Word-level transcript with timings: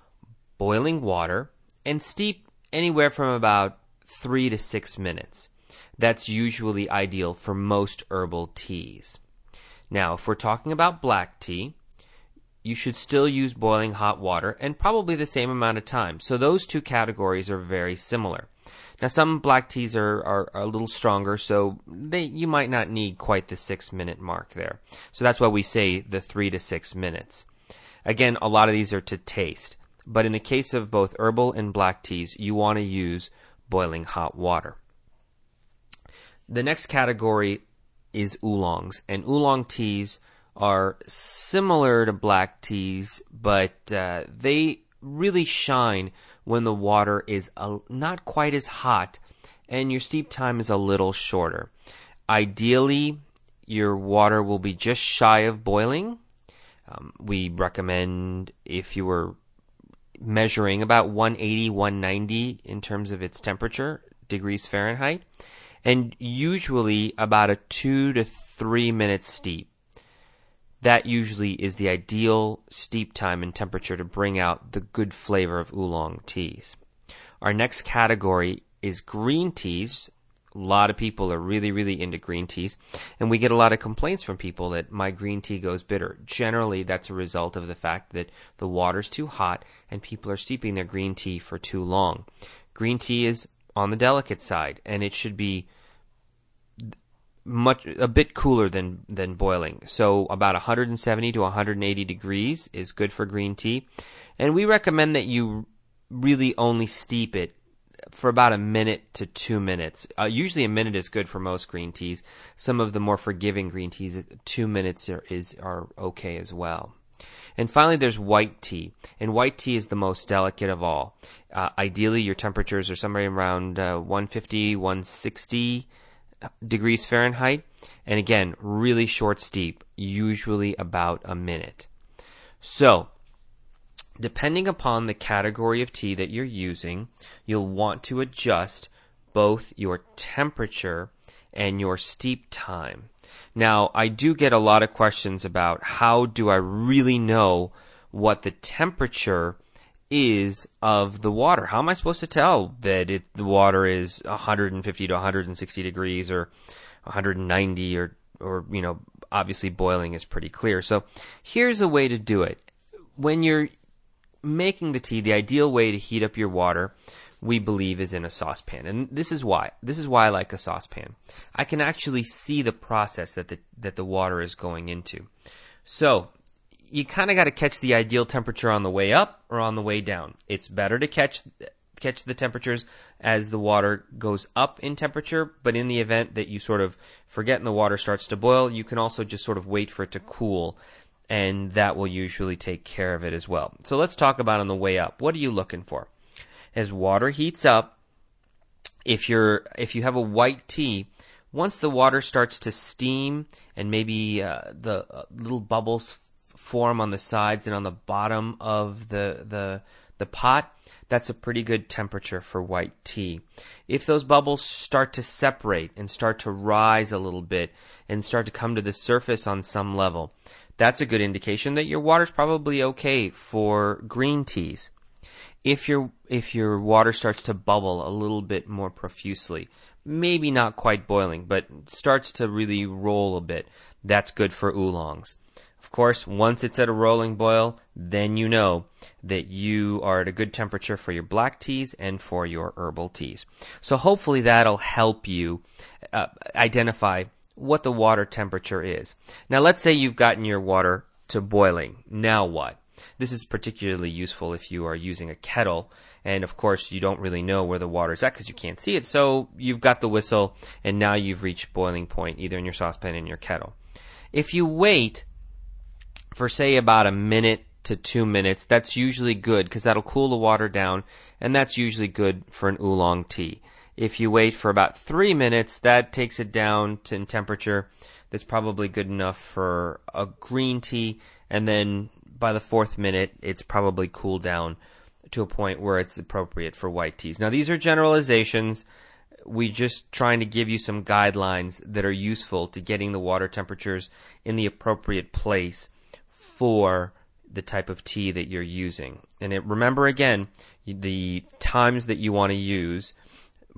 boiling 0.58 1.00
water, 1.00 1.50
and 1.87 2.02
steep 2.02 2.49
anywhere 2.72 3.10
from 3.10 3.28
about 3.28 3.78
three 4.05 4.50
to 4.50 4.58
six 4.58 4.99
minutes. 4.99 5.49
That's 5.96 6.28
usually 6.28 6.90
ideal 6.90 7.35
for 7.35 7.54
most 7.54 8.02
herbal 8.11 8.50
teas. 8.54 9.18
Now, 9.90 10.14
if 10.14 10.28
we're 10.28 10.35
talking 10.35 10.73
about 10.73 11.00
black 11.00 11.40
tea, 11.40 11.75
you 12.62 12.75
should 12.75 12.97
still 12.97 13.28
use 13.28 13.54
boiling 13.54 13.94
hot 13.94 14.21
water 14.21 14.56
and 14.61 14.78
probably 14.78 15.14
the 15.14 15.26
same 15.26 15.49
amount 15.49 15.78
of 15.78 15.85
time. 15.85 16.21
So 16.21 16.37
those 16.37 16.66
two 16.66 16.82
categories 16.82 17.50
are 17.50 17.59
very 17.59 17.97
similar. 17.97 18.49
Now, 19.00 19.09
some 19.09 19.38
black 19.38 19.68
teas 19.71 19.97
are, 19.97 20.23
are, 20.23 20.50
are, 20.52 20.62
a 20.62 20.66
little 20.66 20.88
stronger, 20.88 21.38
so 21.38 21.78
they 21.87 22.23
you 22.23 22.47
might 22.47 22.68
not 22.68 22.90
need 22.90 23.16
quite 23.16 23.49
the 23.49 23.56
six 23.56 23.92
minute 23.92 24.21
mark 24.21 24.50
there. 24.50 24.80
So 25.12 25.25
that's 25.25 25.40
why 25.40 25.47
we 25.49 25.62
say 25.62 26.00
the 26.00 26.21
three 26.21 26.50
to 26.50 26.59
six 26.59 26.94
minutes. 26.94 27.47
Again, 28.04 28.37
a 28.42 28.49
lot 28.49 28.68
of 28.68 28.75
these 28.75 28.92
are 28.92 29.00
to 29.02 29.16
taste 29.16 29.76
but 30.08 30.24
in 30.24 30.32
the 30.32 30.40
case 30.40 30.72
of 30.72 30.90
both 30.90 31.14
herbal 31.18 31.52
and 31.52 31.72
black 31.72 32.02
teas, 32.02 32.34
you 32.38 32.54
want 32.54 32.78
to 32.78 32.82
use 32.82 33.30
boiling 33.68 34.04
hot 34.04 34.36
water. 34.36 34.76
The 36.48 36.62
next 36.62 36.86
category 36.86 37.60
is 38.14 38.38
oolongs, 38.42 39.02
and 39.06 39.22
oolong 39.24 39.64
teas 39.64 40.18
are 40.56 40.96
similar 41.06 42.06
to 42.06 42.12
black 42.12 42.62
teas, 42.62 43.20
but 43.30 43.92
uh, 43.92 44.24
they 44.26 44.80
really 45.02 45.44
shine 45.44 46.10
when 46.44 46.64
the 46.64 46.74
water 46.74 47.22
is 47.26 47.50
a, 47.56 47.78
not 47.90 48.24
quite 48.24 48.54
as 48.54 48.66
hot 48.66 49.18
and 49.68 49.92
your 49.92 50.00
steep 50.00 50.30
time 50.30 50.58
is 50.58 50.70
a 50.70 50.76
little 50.76 51.12
shorter. 51.12 51.70
Ideally, 52.28 53.18
your 53.66 53.94
water 53.94 54.42
will 54.42 54.58
be 54.58 54.74
just 54.74 55.00
shy 55.00 55.40
of 55.40 55.62
boiling. 55.62 56.18
Um, 56.88 57.12
we 57.20 57.50
recommend 57.50 58.52
if 58.64 58.96
you 58.96 59.04
were 59.04 59.34
measuring 60.20 60.82
about 60.82 61.10
180, 61.10 61.70
190 61.70 62.60
in 62.64 62.80
terms 62.80 63.12
of 63.12 63.22
its 63.22 63.40
temperature, 63.40 64.02
degrees 64.28 64.66
Fahrenheit, 64.66 65.22
and 65.84 66.14
usually 66.18 67.14
about 67.18 67.50
a 67.50 67.56
two 67.56 68.12
to 68.12 68.25
three 68.25 68.92
minute 68.92 69.25
steep. 69.25 69.70
That 70.82 71.06
usually 71.06 71.52
is 71.52 71.75
the 71.75 71.88
ideal 71.88 72.60
steep 72.70 73.12
time 73.12 73.42
and 73.42 73.54
temperature 73.54 73.96
to 73.96 74.04
bring 74.04 74.38
out 74.38 74.72
the 74.72 74.80
good 74.80 75.12
flavor 75.12 75.58
of 75.58 75.72
oolong 75.72 76.20
teas. 76.26 76.76
Our 77.42 77.52
next 77.52 77.82
category 77.82 78.62
is 78.80 79.00
green 79.00 79.50
teas, 79.50 80.10
a 80.58 80.66
lot 80.66 80.90
of 80.90 80.96
people 80.96 81.32
are 81.32 81.38
really, 81.38 81.70
really 81.70 82.00
into 82.00 82.18
green 82.18 82.46
teas, 82.46 82.78
and 83.20 83.30
we 83.30 83.38
get 83.38 83.50
a 83.50 83.56
lot 83.56 83.72
of 83.72 83.78
complaints 83.78 84.22
from 84.22 84.36
people 84.36 84.70
that 84.70 84.90
my 84.90 85.10
green 85.10 85.40
tea 85.40 85.58
goes 85.58 85.82
bitter. 85.82 86.18
Generally, 86.24 86.82
that's 86.82 87.10
a 87.10 87.14
result 87.14 87.56
of 87.56 87.68
the 87.68 87.74
fact 87.74 88.12
that 88.12 88.30
the 88.58 88.68
water's 88.68 89.08
too 89.08 89.26
hot 89.26 89.64
and 89.90 90.02
people 90.02 90.32
are 90.32 90.36
steeping 90.36 90.74
their 90.74 90.84
green 90.84 91.14
tea 91.14 91.38
for 91.38 91.58
too 91.58 91.82
long. 91.82 92.24
Green 92.74 92.98
tea 92.98 93.26
is 93.26 93.48
on 93.76 93.90
the 93.90 93.96
delicate 93.96 94.42
side, 94.42 94.80
and 94.84 95.02
it 95.02 95.14
should 95.14 95.36
be 95.36 95.68
much 97.44 97.86
a 97.86 98.08
bit 98.08 98.34
cooler 98.34 98.68
than 98.68 99.04
than 99.08 99.34
boiling. 99.34 99.82
So 99.86 100.26
about 100.26 100.54
170 100.54 101.32
to 101.32 101.40
180 101.40 102.04
degrees 102.04 102.68
is 102.72 102.92
good 102.92 103.12
for 103.12 103.24
green 103.24 103.54
tea, 103.54 103.86
and 104.38 104.54
we 104.54 104.64
recommend 104.64 105.14
that 105.14 105.26
you 105.26 105.66
really 106.10 106.54
only 106.56 106.86
steep 106.86 107.36
it 107.36 107.54
for 108.11 108.28
about 108.28 108.52
a 108.52 108.59
minute 108.59 109.12
to 109.14 109.26
two 109.26 109.61
minutes. 109.61 110.07
Uh, 110.19 110.25
usually, 110.25 110.64
a 110.64 110.69
minute 110.69 110.97
is 110.97 111.09
good 111.09 111.28
for 111.28 111.38
most 111.38 111.69
green 111.69 111.93
teas. 111.93 112.23
Some 112.57 112.81
of 112.81 112.93
the 112.93 113.00
more 113.00 113.17
forgiving 113.17 113.69
green 113.69 113.90
teas, 113.90 114.23
two 114.45 114.69
minutes 114.69 115.09
are, 115.09 115.25
is 115.31 115.55
are 115.61 115.88
okay 115.99 116.38
as 116.38 116.52
well. 116.52 116.95
And 117.57 117.69
finally, 117.69 117.97
there's 117.97 118.19
white 118.19 118.62
tea, 118.62 118.93
and 119.19 119.35
white 119.35 119.59
tea 119.59 119.75
is 119.75 119.88
the 119.88 119.97
most 119.97 120.28
delicate 120.28 120.71
of 120.71 120.83
all. 120.83 121.19
Uh, 121.52 121.71
ideally, 121.76 122.23
your 122.23 122.37
temperatures 122.37 122.90
are 122.90 122.97
somewhere 122.97 123.28
around 123.28 123.78
uh, 123.81 123.99
150, 123.99 124.76
160 124.76 125.88
degrees 126.67 127.05
Fahrenheit, 127.05 127.64
and 128.07 128.19
again, 128.19 128.55
really 128.61 129.07
short 129.07 129.40
steep, 129.40 129.83
usually 129.97 130.76
about 130.76 131.21
a 131.25 131.35
minute. 131.35 131.87
So, 132.61 133.09
depending 134.20 134.68
upon 134.68 135.06
the 135.06 135.14
category 135.14 135.82
of 135.82 135.92
tea 135.92 136.14
that 136.14 136.30
you're 136.30 136.44
using, 136.44 137.08
you'll 137.46 137.68
want 137.68 138.02
to 138.04 138.20
adjust 138.20 138.88
both 139.32 139.72
your 139.76 140.02
temperature 140.16 141.10
and 141.52 141.80
your 141.80 141.96
steep 141.96 142.46
time. 142.50 143.08
Now, 143.54 143.90
I 143.94 144.08
do 144.08 144.34
get 144.34 144.52
a 144.52 144.58
lot 144.58 144.82
of 144.82 144.92
questions 144.92 145.44
about 145.44 145.82
how 145.82 146.26
do 146.26 146.48
I 146.48 146.56
really 146.56 147.18
know 147.18 147.72
what 148.10 148.42
the 148.42 148.50
temperature 148.50 149.56
is 150.10 150.66
of 150.80 151.22
the 151.22 151.32
water? 151.32 151.66
How 151.66 151.80
am 151.80 151.88
I 151.88 151.94
supposed 151.94 152.20
to 152.20 152.26
tell 152.26 152.75
that 152.80 153.10
it, 153.10 153.25
the 153.34 153.44
water 153.44 153.84
is 153.87 154.22
150 154.25 155.06
to 155.06 155.14
160 155.14 155.82
degrees 155.82 156.30
or 156.30 156.50
190 157.04 157.98
or 157.98 158.16
or 158.40 158.64
you 158.70 158.82
know 158.82 159.00
obviously 159.30 159.68
boiling 159.68 160.14
is 160.14 160.25
pretty 160.25 160.48
clear. 160.48 160.80
So 160.82 161.04
here's 161.42 161.80
a 161.80 161.88
way 161.88 162.08
to 162.08 162.18
do 162.18 162.42
it. 162.42 162.58
When 163.16 163.42
you're 163.42 163.68
making 164.42 164.92
the 164.92 165.00
tea, 165.00 165.21
the 165.21 165.33
ideal 165.33 165.71
way 165.71 165.90
to 165.90 165.99
heat 165.99 166.23
up 166.23 166.37
your 166.37 166.49
water, 166.49 166.95
we 167.40 167.59
believe, 167.59 168.00
is 168.00 168.12
in 168.12 168.25
a 168.25 168.30
saucepan. 168.30 168.87
And 168.87 169.09
this 169.11 169.33
is 169.33 169.45
why. 169.45 169.71
This 169.83 169.99
is 169.99 170.09
why 170.09 170.26
I 170.26 170.30
like 170.30 170.52
a 170.52 170.59
saucepan. 170.59 171.14
I 171.54 171.64
can 171.64 171.80
actually 171.80 172.23
see 172.23 172.62
the 172.62 172.73
process 172.73 173.35
that 173.35 173.49
the, 173.49 173.59
that 173.78 173.97
the 173.97 174.04
water 174.04 174.40
is 174.40 174.54
going 174.54 174.88
into. 174.88 175.26
So, 175.85 176.28
you 176.90 177.04
kind 177.04 177.30
of 177.30 177.37
got 177.37 177.45
to 177.45 177.50
catch 177.50 177.80
the 177.80 177.95
ideal 177.95 178.25
temperature 178.25 178.71
on 178.71 178.83
the 178.83 178.90
way 178.90 179.12
up 179.12 179.42
or 179.49 179.61
on 179.61 179.75
the 179.75 179.83
way 179.83 180.00
down. 180.00 180.35
It's 180.49 180.68
better 180.68 180.99
to 180.99 181.07
catch 181.07 181.42
catch 181.99 182.23
the 182.23 182.35
temperatures 182.35 182.85
as 183.21 183.50
the 183.50 183.59
water 183.59 184.04
goes 184.18 184.47
up 184.54 184.78
in 184.80 184.95
temperature, 184.95 185.52
but 185.62 185.75
in 185.75 185.88
the 185.88 186.00
event 186.00 186.37
that 186.37 186.47
you 186.47 186.59
sort 186.59 186.80
of 186.80 186.97
forget 187.26 187.59
and 187.59 187.66
the 187.66 187.73
water 187.73 187.97
starts 187.97 188.28
to 188.28 188.37
boil, 188.37 188.71
you 188.71 188.85
can 188.85 188.99
also 188.99 189.25
just 189.25 189.45
sort 189.45 189.59
of 189.59 189.66
wait 189.66 189.90
for 189.90 190.04
it 190.04 190.12
to 190.12 190.21
cool 190.21 190.78
and 191.28 191.73
that 191.73 191.97
will 191.97 192.06
usually 192.06 192.56
take 192.56 192.85
care 192.85 193.14
of 193.14 193.25
it 193.25 193.32
as 193.32 193.49
well. 193.49 193.75
So 193.85 193.97
let's 193.97 194.16
talk 194.16 194.38
about 194.38 194.61
on 194.61 194.66
the 194.66 194.75
way 194.75 194.99
up. 194.99 195.20
What 195.20 195.35
are 195.35 195.38
you 195.38 195.50
looking 195.50 195.82
for? 195.82 196.08
As 196.75 196.92
water 196.92 197.30
heats 197.30 197.64
up, 197.64 197.99
if 199.04 199.28
you're 199.28 199.64
if 199.76 199.94
you 199.94 200.02
have 200.02 200.16
a 200.16 200.20
white 200.20 200.66
tea, 200.68 201.06
once 201.52 201.76
the 201.76 201.90
water 201.90 202.20
starts 202.20 202.58
to 202.61 202.73
steam 202.73 203.47
and 203.76 203.90
maybe 203.90 204.42
uh, 204.42 204.62
the 204.73 205.06
uh, 205.11 205.25
little 205.35 205.61
bubbles 205.61 206.18
f- 206.18 206.58
form 206.58 207.00
on 207.00 207.11
the 207.11 207.18
sides 207.18 207.66
and 207.66 207.75
on 207.75 207.82
the 207.82 207.90
bottom 207.90 208.56
of 208.61 209.08
the 209.08 209.44
the 209.49 209.82
the 210.18 210.26
pot, 210.26 210.75
that's 211.08 211.30
a 211.30 211.35
pretty 211.35 211.62
good 211.62 211.88
temperature 211.88 212.40
for 212.40 212.61
white 212.61 212.92
tea. 213.04 213.40
If 213.87 214.04
those 214.04 214.25
bubbles 214.25 214.62
start 214.62 215.12
to 215.14 215.23
separate 215.23 215.92
and 215.97 216.11
start 216.11 216.40
to 216.40 216.50
rise 216.50 217.12
a 217.12 217.18
little 217.18 217.42
bit 217.42 217.73
and 218.08 218.25
start 218.25 218.47
to 218.47 218.52
come 218.52 218.75
to 218.75 218.82
the 218.82 218.92
surface 218.92 219.47
on 219.47 219.62
some 219.62 219.97
level, 219.97 220.32
that's 220.78 221.00
a 221.00 221.06
good 221.06 221.20
indication 221.20 221.75
that 221.75 221.85
your 221.85 222.00
water's 222.00 222.30
probably 222.30 222.82
okay 222.82 223.28
for 223.28 224.02
green 224.06 224.44
teas. 224.44 224.90
If 225.64 225.88
your 225.88 226.12
if 226.28 226.54
your 226.54 226.80
water 226.80 227.12
starts 227.12 227.42
to 227.44 227.54
bubble 227.54 228.06
a 228.06 228.11
little 228.11 228.42
bit 228.42 228.68
more 228.68 228.90
profusely, 228.90 229.68
maybe 230.04 230.50
not 230.50 230.76
quite 230.76 231.06
boiling, 231.06 231.44
but 231.44 231.66
starts 231.88 232.32
to 232.32 232.49
really 232.49 232.87
roll 232.87 233.37
a 233.37 233.40
bit, 233.40 233.68
that's 234.02 234.30
good 234.30 234.52
for 234.52 234.73
oolongs. 234.73 235.35
Of 235.82 235.90
course, 235.90 236.26
once 236.26 236.62
it's 236.64 236.78
at 236.78 236.88
a 236.88 236.92
rolling 236.92 237.37
boil, 237.37 237.78
then 237.97 238.37
you 238.37 238.49
know 238.49 238.85
that 239.23 239.49
you 239.49 240.00
are 240.04 240.20
at 240.20 240.28
a 240.28 240.32
good 240.32 240.52
temperature 240.52 240.97
for 240.97 241.12
your 241.12 241.23
black 241.23 241.58
teas 241.58 241.94
and 241.94 242.20
for 242.20 242.47
your 242.47 242.75
herbal 242.76 243.08
teas. 243.08 243.47
So 243.80 243.97
hopefully 243.97 244.42
that'll 244.42 244.76
help 244.76 245.26
you 245.26 245.62
uh, 246.12 246.26
identify 246.54 247.25
what 247.60 247.82
the 247.82 247.92
water 247.92 248.24
temperature 248.24 248.82
is. 248.82 249.14
Now, 249.48 249.60
let's 249.60 249.80
say 249.80 249.92
you've 249.92 250.16
gotten 250.16 250.44
your 250.44 250.60
water 250.60 251.04
to 251.28 251.40
boiling. 251.40 252.04
Now 252.08 252.44
what? 252.44 252.80
This 253.18 253.32
is 253.32 253.44
particularly 253.44 254.10
useful 254.10 254.54
if 254.54 254.72
you 254.72 254.84
are 254.86 254.94
using 254.94 255.30
a 255.30 255.34
kettle, 255.34 255.92
and 256.24 256.42
of 256.42 256.56
course, 256.56 256.90
you 256.90 257.00
don't 257.00 257.20
really 257.20 257.42
know 257.42 257.64
where 257.64 257.78
the 257.78 257.88
water 257.88 258.12
is 258.12 258.22
at 258.22 258.32
because 258.32 258.48
you 258.48 258.54
can't 258.54 258.80
see 258.80 258.96
it. 258.96 259.04
So, 259.04 259.48
you've 259.56 259.80
got 259.80 260.00
the 260.00 260.08
whistle, 260.08 260.56
and 260.82 260.98
now 260.98 261.14
you've 261.14 261.42
reached 261.42 261.72
boiling 261.72 262.06
point 262.06 262.38
either 262.38 262.58
in 262.58 262.64
your 262.64 262.74
saucepan 262.74 263.14
or 263.14 263.18
in 263.18 263.26
your 263.26 263.36
kettle. 263.36 263.74
If 264.32 264.52
you 264.52 264.66
wait 264.66 265.24
for, 266.34 266.48
say, 266.48 266.76
about 266.76 267.06
a 267.06 267.12
minute 267.12 267.64
to 267.84 267.96
two 267.96 268.26
minutes, 268.26 268.66
that's 268.66 268.96
usually 268.96 269.34
good 269.34 269.66
because 269.66 269.84
that'll 269.84 270.02
cool 270.02 270.28
the 270.28 270.36
water 270.36 270.68
down, 270.68 271.04
and 271.40 271.54
that's 271.54 271.78
usually 271.78 272.08
good 272.08 272.44
for 272.50 272.68
an 272.68 272.76
oolong 272.80 273.24
tea. 273.24 273.62
If 273.99 274.21
you 274.21 274.31
wait 274.31 274.55
for 274.55 274.71
about 274.71 274.97
three 274.97 275.35
minutes, 275.35 275.81
that 275.81 276.12
takes 276.12 276.38
it 276.38 276.52
down 276.52 276.99
to 277.02 277.17
in 277.17 277.26
temperature 277.26 277.88
that's 278.31 278.45
probably 278.45 278.87
good 278.87 279.09
enough 279.09 279.37
for 279.37 280.00
a 280.14 280.26
green 280.26 280.81
tea. 280.81 281.19
And 281.50 281.67
then 281.67 282.11
by 282.38 282.52
the 282.52 282.61
fourth 282.61 282.97
minute, 282.97 283.33
it's 283.43 283.62
probably 283.62 284.07
cooled 284.07 284.45
down 284.45 284.76
to 285.33 285.43
a 285.43 285.47
point 285.47 285.81
where 285.81 285.99
it's 285.99 286.17
appropriate 286.17 286.76
for 286.76 286.88
white 286.88 287.19
teas. 287.19 287.40
Now, 287.40 287.50
these 287.50 287.69
are 287.69 287.76
generalizations. 287.76 288.85
We're 289.45 289.73
just 289.73 290.12
trying 290.12 290.38
to 290.38 290.47
give 290.47 290.69
you 290.69 290.78
some 290.78 291.02
guidelines 291.02 291.83
that 291.85 292.05
are 292.05 292.12
useful 292.12 292.69
to 292.69 292.81
getting 292.81 293.11
the 293.11 293.19
water 293.19 293.49
temperatures 293.49 294.11
in 294.45 294.55
the 294.55 294.67
appropriate 294.67 295.33
place 295.33 295.88
for 296.31 297.14
the 297.50 297.62
type 297.62 297.90
of 297.90 298.05
tea 298.05 298.31
that 298.31 298.47
you're 298.47 298.62
using. 298.62 299.19
And 299.40 299.52
it, 299.52 299.64
remember 299.64 300.07
again, 300.07 300.47
the 300.87 301.43
times 301.59 302.07
that 302.07 302.19
you 302.19 302.33
want 302.33 302.50
to 302.50 302.57
use 302.57 303.12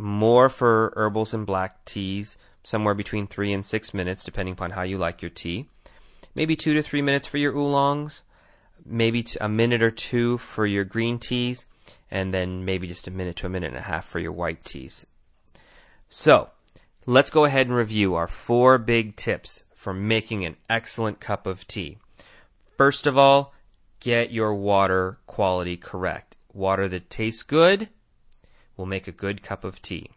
more 0.00 0.48
for 0.48 0.92
herbals 0.96 1.34
and 1.34 1.46
black 1.46 1.84
teas, 1.84 2.36
somewhere 2.62 2.94
between 2.94 3.26
three 3.26 3.52
and 3.52 3.64
six 3.64 3.94
minutes, 3.94 4.24
depending 4.24 4.54
upon 4.54 4.72
how 4.72 4.82
you 4.82 4.98
like 4.98 5.22
your 5.22 5.30
tea. 5.30 5.68
Maybe 6.34 6.56
two 6.56 6.74
to 6.74 6.82
three 6.82 7.02
minutes 7.02 7.26
for 7.26 7.38
your 7.38 7.52
oolongs, 7.52 8.22
maybe 8.84 9.24
a 9.40 9.48
minute 9.48 9.82
or 9.82 9.90
two 9.90 10.38
for 10.38 10.66
your 10.66 10.84
green 10.84 11.18
teas, 11.18 11.66
and 12.10 12.32
then 12.32 12.64
maybe 12.64 12.86
just 12.86 13.08
a 13.08 13.10
minute 13.10 13.36
to 13.36 13.46
a 13.46 13.50
minute 13.50 13.68
and 13.68 13.76
a 13.76 13.82
half 13.82 14.06
for 14.06 14.18
your 14.18 14.32
white 14.32 14.64
teas. 14.64 15.06
So, 16.08 16.50
let's 17.06 17.30
go 17.30 17.44
ahead 17.44 17.66
and 17.66 17.76
review 17.76 18.14
our 18.14 18.26
four 18.26 18.78
big 18.78 19.16
tips 19.16 19.64
for 19.74 19.92
making 19.92 20.44
an 20.44 20.56
excellent 20.68 21.20
cup 21.20 21.46
of 21.46 21.66
tea. 21.66 21.98
First 22.76 23.06
of 23.06 23.18
all, 23.18 23.52
get 24.00 24.32
your 24.32 24.54
water 24.54 25.18
quality 25.26 25.76
correct. 25.76 26.36
Water 26.52 26.88
that 26.88 27.10
tastes 27.10 27.42
good 27.42 27.88
will 28.80 28.86
make 28.86 29.06
a 29.06 29.12
good 29.12 29.42
cup 29.42 29.62
of 29.62 29.82
tea. 29.82 30.10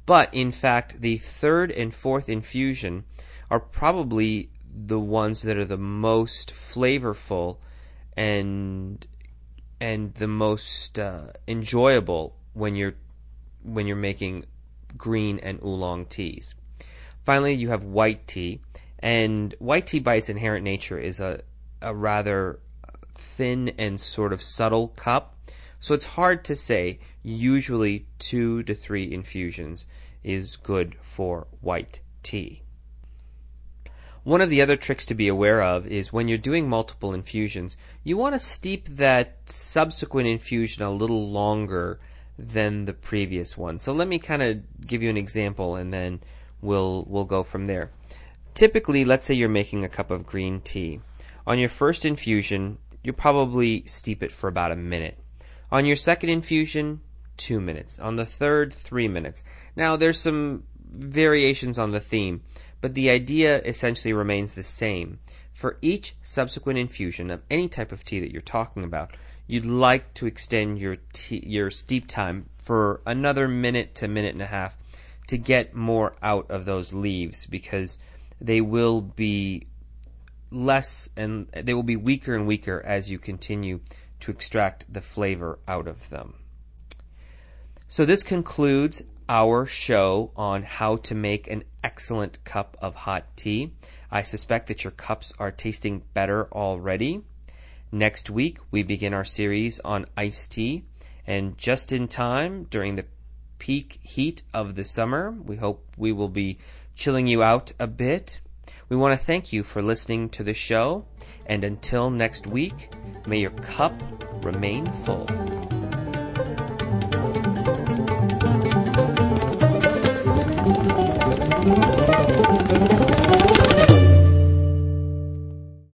But 0.05 0.34
in 0.34 0.51
fact, 0.51 1.01
the 1.01 1.17
third 1.17 1.71
and 1.71 1.93
fourth 1.93 2.29
infusion 2.29 3.05
are 3.49 3.60
probably 3.60 4.49
the 4.73 4.99
ones 4.99 5.41
that 5.41 5.57
are 5.57 5.65
the 5.65 5.77
most 5.77 6.51
flavorful 6.51 7.57
and 8.15 9.05
and 9.79 10.13
the 10.15 10.27
most 10.27 10.99
uh, 10.99 11.27
enjoyable 11.47 12.36
when 12.53 12.75
you're 12.75 12.95
when 13.63 13.88
you're 13.88 13.95
making 13.95 14.45
green 14.97 15.39
and 15.39 15.60
oolong 15.63 16.05
teas. 16.05 16.55
Finally, 17.23 17.53
you 17.53 17.69
have 17.69 17.84
white 17.84 18.27
tea, 18.27 18.62
and 19.02 19.56
white 19.60 19.88
tea 19.88 20.00
by 20.00 20.16
its 20.16 20.30
inherent 20.30 20.64
nature 20.64 20.98
is 20.98 21.20
a 21.20 21.42
a 21.82 21.96
rather 21.96 22.60
thin 23.16 23.70
and 23.78 24.00
sort 24.00 24.34
of 24.34 24.42
subtle 24.42 24.90
cup. 24.90 25.36
So 25.80 25.94
it's 25.94 26.06
hard 26.06 26.46
to 26.46 26.56
say. 26.56 27.00
Usually, 27.24 28.08
two 28.20 28.64
to 28.64 28.74
three 28.74 29.12
infusions 29.12 29.86
is 30.24 30.56
good 30.56 30.96
for 30.96 31.48
white 31.62 32.02
tea. 32.24 32.64
One 34.24 34.42
of 34.42 34.52
the 34.52 34.62
other 34.62 34.76
tricks 34.76 35.06
to 35.08 35.16
be 35.16 35.28
aware 35.28 35.64
of 35.64 35.88
is 35.88 36.14
when 36.14 36.28
you're 36.28 36.38
doing 36.38 36.70
multiple 36.70 37.14
infusions, 37.14 37.76
you 38.04 38.18
want 38.18 38.36
to 38.36 38.40
steep 38.40 38.88
that 38.88 39.38
subsequent 39.46 40.28
infusion 40.28 40.84
a 40.84 40.92
little 40.92 41.30
longer 41.32 42.00
than 42.38 42.86
the 42.86 42.94
previous 42.94 43.58
one. 43.58 43.80
So 43.80 43.94
let 43.94 44.08
me 44.08 44.20
kind 44.20 44.44
of 44.44 44.86
give 44.86 45.02
you 45.02 45.10
an 45.10 45.18
example 45.18 45.76
and 45.76 45.92
then 45.92 46.22
we'll 46.62 47.04
we'll 47.08 47.26
go 47.26 47.44
from 47.44 47.66
there. 47.66 47.90
Typically, 48.54 49.06
let's 49.06 49.26
say 49.26 49.34
you're 49.34 49.50
making 49.50 49.84
a 49.84 49.90
cup 49.90 50.12
of 50.12 50.26
green 50.26 50.62
tea. 50.62 51.02
On 51.48 51.58
your 51.58 51.70
first 51.70 52.06
infusion, 52.06 52.78
you 53.04 53.14
probably 53.14 53.84
steep 53.86 54.22
it 54.22 54.32
for 54.32 54.48
about 54.48 54.72
a 54.72 54.76
minute. 54.76 55.18
On 55.72 55.86
your 55.86 55.96
second 55.96 56.30
infusion, 56.30 57.02
2 57.38 57.60
minutes. 57.62 58.00
On 58.00 58.18
the 58.18 58.26
third, 58.26 58.74
3 58.74 59.08
minutes. 59.08 59.44
Now 59.76 59.96
there's 59.96 60.20
some 60.20 60.64
variations 60.94 61.80
on 61.80 61.92
the 61.92 62.00
theme 62.00 62.42
but 62.82 62.96
the 62.96 63.12
idea 63.12 63.60
essentially 63.60 64.12
remains 64.12 64.54
the 64.54 64.64
same. 64.64 65.20
For 65.54 65.78
each 65.82 66.16
subsequent 66.24 66.80
infusion 66.80 67.30
of 67.30 67.44
any 67.50 67.70
type 67.70 67.92
of 67.92 68.04
tea 68.04 68.20
that 68.20 68.32
you're 68.32 68.42
talking 68.42 68.84
about, 68.84 69.16
you'd 69.48 69.66
like 69.66 70.14
to 70.16 70.26
extend 70.26 70.80
your 70.80 70.98
tea, 71.14 71.44
your 71.46 71.70
steep 71.70 72.08
time 72.08 72.50
for 72.58 73.02
another 73.06 73.48
minute 73.48 73.94
to 73.96 74.08
minute 74.08 74.34
and 74.34 74.42
a 74.42 74.48
half 74.48 74.78
to 75.28 75.38
get 75.38 75.76
more 75.76 76.16
out 76.24 76.50
of 76.50 76.66
those 76.66 76.94
leaves 76.94 77.46
because 77.46 77.98
they 78.41 78.60
will 78.60 79.01
be 79.01 79.67
less 80.49 81.10
and 81.15 81.47
they 81.49 81.73
will 81.73 81.84
be 81.84 81.95
weaker 81.95 82.36
and 82.36 82.45
weaker 82.45 82.82
as 82.86 83.10
you 83.10 83.19
continue 83.19 83.80
to 84.19 84.32
extract 84.32 84.91
the 84.91 85.01
flavor 85.01 85.60
out 85.67 85.88
of 85.88 86.10
them. 86.10 86.34
So 87.88 88.04
this 88.04 88.23
concludes 88.23 89.04
our 89.30 89.65
show 89.65 90.32
on 90.36 90.63
how 90.63 90.97
to 90.97 91.15
make 91.15 91.47
an 91.47 91.63
excellent 91.84 92.43
cup 92.43 92.75
of 92.82 92.95
hot 92.95 93.25
tea. 93.38 93.73
I 94.10 94.23
suspect 94.23 94.67
that 94.67 94.84
your 94.84 94.91
cups 94.91 95.34
are 95.39 95.51
tasting 95.51 96.04
better 96.13 96.51
already. 96.51 97.21
Next 97.91 98.30
week, 98.30 98.58
we 98.71 98.84
begin 98.84 99.13
our 99.13 99.25
series 99.25 99.80
on 99.80 100.06
iced 100.17 100.54
tea, 100.54 100.84
and 101.27 101.58
just 101.58 101.91
in 101.91 102.08
time 102.08 102.63
during 102.69 102.95
the 102.95 103.06
peak 103.60 103.99
heat 104.01 104.43
of 104.54 104.75
the 104.75 104.84
summer, 104.86 105.32
we 105.32 105.58
hope 105.58 105.86
we 105.97 106.12
will 106.12 106.30
be 106.30 106.58
chilling 106.95 107.27
you 107.27 107.43
out 107.43 107.71
a 107.80 107.88
bit. 107.88 108.41
We 108.89 108.97
want 108.97 109.17
to 109.17 109.25
thank 109.25 109.54
you 109.54 109.63
for 109.63 109.82
listening 109.82 110.30
to 110.30 110.43
the 110.43 110.54
show, 110.54 111.06
and 111.45 111.63
until 111.63 112.10
next 112.10 112.47
week, 112.47 112.91
may 113.25 113.39
your 113.39 113.51
cup 113.51 113.93
remain 114.43 114.86
full. 114.86 115.27